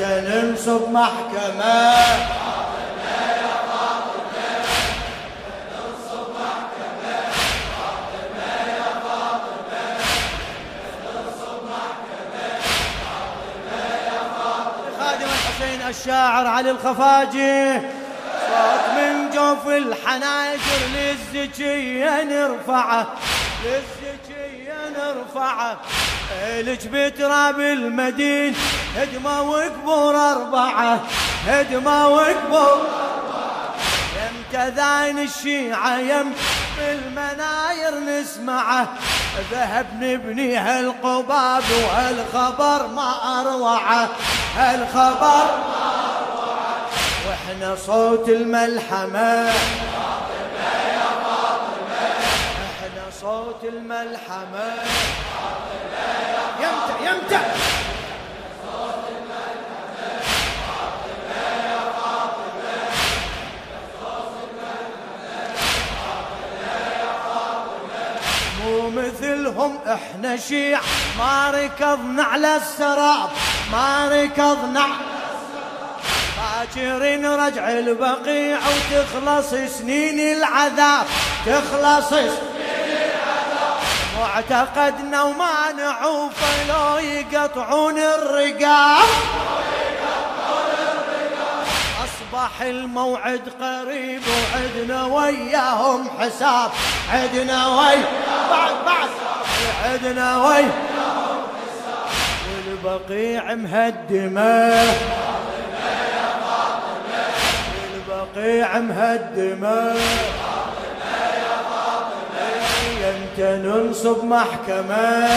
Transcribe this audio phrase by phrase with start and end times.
[0.00, 1.92] يمتى ننصب محكمة.
[15.88, 17.80] الشاعر علي الخفاجي.
[18.48, 23.06] صوت من جوف الحناجر للزكية نرفعه
[23.64, 25.76] للزكية نرفعه.
[26.62, 28.54] لك بتراب المدين
[28.96, 31.00] هدمة وقبور أربعة
[31.46, 32.86] هدمة وقبور
[34.16, 36.32] يمتى ذاين الشيعة يم
[36.78, 38.88] بالمناير نسمعه.
[39.52, 44.08] ذهب نبني هالقباب وهالخبر ما أروعه
[44.56, 46.82] هالخبر ما أروعه.
[47.26, 49.52] وإحنا صوت الملحمة
[53.20, 54.74] صوت الملحمة.
[69.72, 70.80] مثلهم إحنا شيع
[71.18, 73.30] ما ركضنا على السراب.
[73.72, 74.86] ما ركضنا.
[76.36, 81.06] باكر نرجع البقيع وتخلص سنين العذاب.
[81.46, 82.30] تخلص سنين
[82.86, 83.78] العذاب.
[84.20, 86.32] معتقدنا وما نعوف
[86.68, 89.08] لو يقطعون الرقاب.
[92.04, 96.70] أصبح الموعد قريب وعدنا وياهم حساب.
[97.12, 97.96] عدنا وي
[98.50, 99.08] بعد بعد.
[99.84, 100.64] عدنا وي
[102.66, 104.82] والبقيع مهدمه
[107.94, 109.94] البقيع مهدمه
[113.02, 115.28] يمتى ننصب محكمه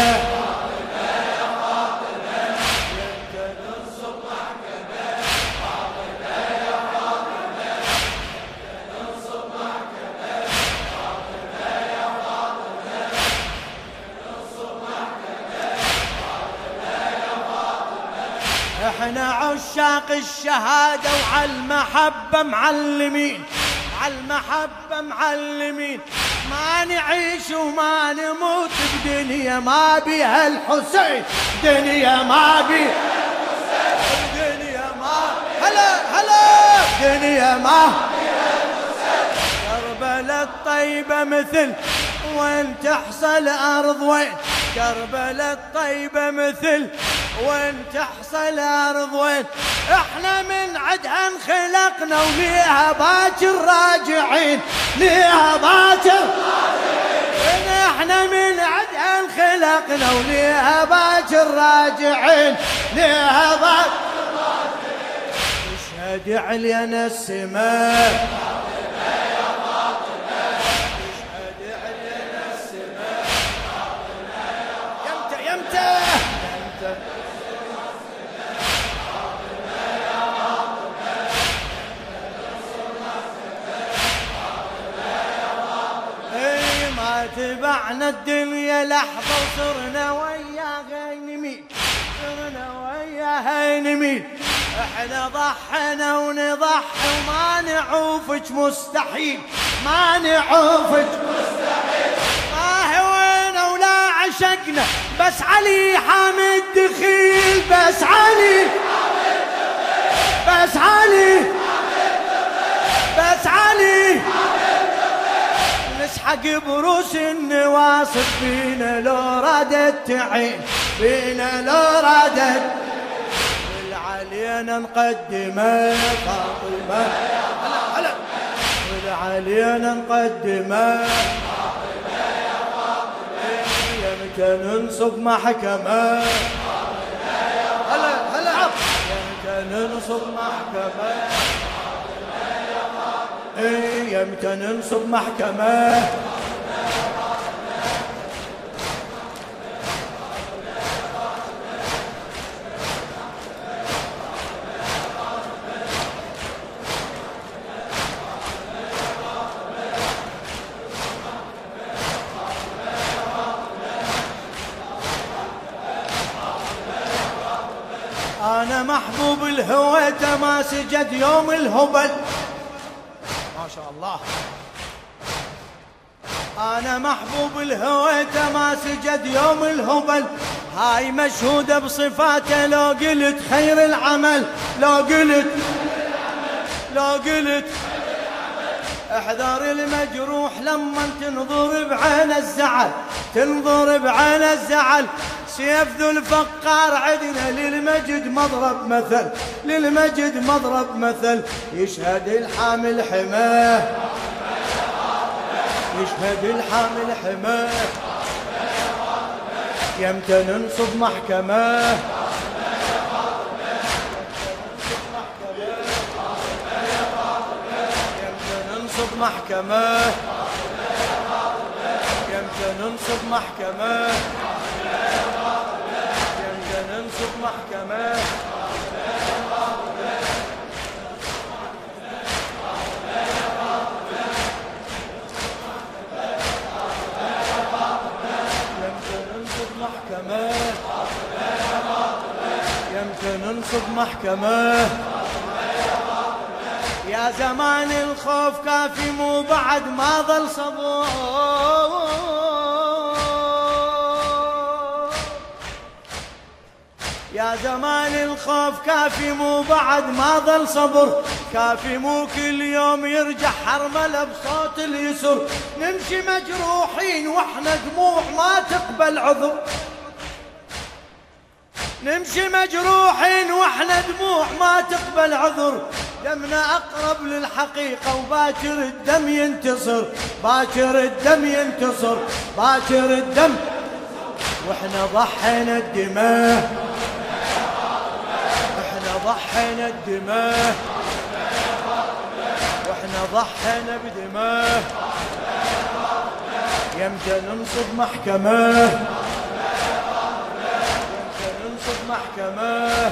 [19.02, 23.44] إحنا عشاق الشهادة وعلى المحبة معلمين.
[24.02, 26.00] على المحبة معلمين.
[26.50, 28.70] ما نعيش وما نموت
[29.06, 31.24] بدنيا ما بيها الحسين.
[31.64, 32.94] دنيا ما بيها
[34.36, 35.18] دنيا ما
[35.62, 37.18] هلا هلا.
[37.18, 37.94] دنيا ما
[39.72, 41.74] كربلاء الطيبة مثل
[42.36, 44.32] وين تحصل أرض وين.
[44.76, 46.90] كربلاء الطيبة مثل
[47.44, 49.46] وين تحصل أرض؟ وين؟
[49.92, 54.60] إحنا من عدها انخلقنا وليها باكر راجعين
[54.98, 56.24] ليها باكر
[57.90, 62.56] إحنا من عدها انخلقنا وليها باكر راجعين
[62.96, 64.06] ليها باكر
[65.76, 68.55] اشهد علينا السماء.
[87.38, 91.66] تبعنا الدنيا لحظة وصرنا وياها ينمين
[92.22, 94.24] صرنا وياها ينمين
[94.80, 99.40] إحنا ضحنا ونضحي وما نعوفك مستحيل.
[99.86, 102.14] ما نعوفك مستحيل.
[102.56, 104.84] ما هوينا ولا عشقنا.
[105.20, 108.66] بس علي حامد دخيل بس علي
[110.48, 111.40] بس علي
[113.18, 114.22] بس علي
[116.26, 120.62] نسحق بروس النواصب فينا لو رادت تعين
[120.98, 122.62] فينا لو رادت
[123.76, 125.94] والعلينا نقدمه
[126.26, 127.08] فاطمة.
[128.92, 131.06] والعلينا نقدمه
[134.04, 136.24] يمتى ننصب محكمة.
[137.92, 138.52] هلا هلا
[139.12, 141.14] يمتى ننصب محكمة.
[143.58, 146.04] إيه، يمتى ننصب محكمة.
[168.44, 170.12] أنا محبوب الهوى
[170.42, 172.10] ما سجد يوم الهبل.
[173.76, 174.20] شاء الله.
[176.78, 180.26] أنا محبوب الهوى ما سجد يوم الهبل.
[180.78, 184.46] هاي مشهودة بصفاته لو قلت خير العمل.
[184.80, 185.48] لو قلت
[186.94, 187.66] لو قلت
[189.12, 192.92] احذر المجروح لما تنظر بعين الزعل.
[193.36, 195.06] تنظر بعين الزعل.
[195.58, 199.30] سيف ذو الفقار عدنا للمجد مضرب مثل
[199.66, 201.42] للمجد مضرب مثل.
[201.74, 203.84] يشهد الحامل حماه.
[206.02, 207.70] يشهد الحامل حماه.
[210.00, 211.98] يمتى ننصب محكمه
[218.72, 220.00] ننصب محكمة
[222.34, 224.08] يمتى ننصب يمتى
[227.46, 228.16] محكمة
[242.94, 244.90] يمتى ننصب محكمة.
[247.08, 252.35] يا زمان الخوف كافي مو بعد ما ظل صبور.
[257.36, 261.24] يا زمان الخوف كافي مو بعد ما ظل صبر.
[261.54, 265.48] كافي مو كل يوم يرجع حرمله بصوت اليسر.
[265.80, 269.54] نمشي مجروحين وإحنا دموع ما تقبل عذر.
[272.04, 275.82] نمشي مجروحين وإحنا دموع ما تقبل عذر.
[276.26, 280.04] دمنا أقرب للحقيقة وباكر الدم ينتصر.
[280.44, 282.18] باكر الدم ينتصر.
[282.58, 283.56] باكر الدم.
[284.68, 286.86] وإحنا ضحينا الدماء.
[289.26, 290.76] ضحينا الدماء.
[292.88, 294.84] وإحنا ضحينا بدماء.
[297.00, 298.60] يمتى ننصب محكمة.
[301.16, 303.12] يمتى ننصب محكمة.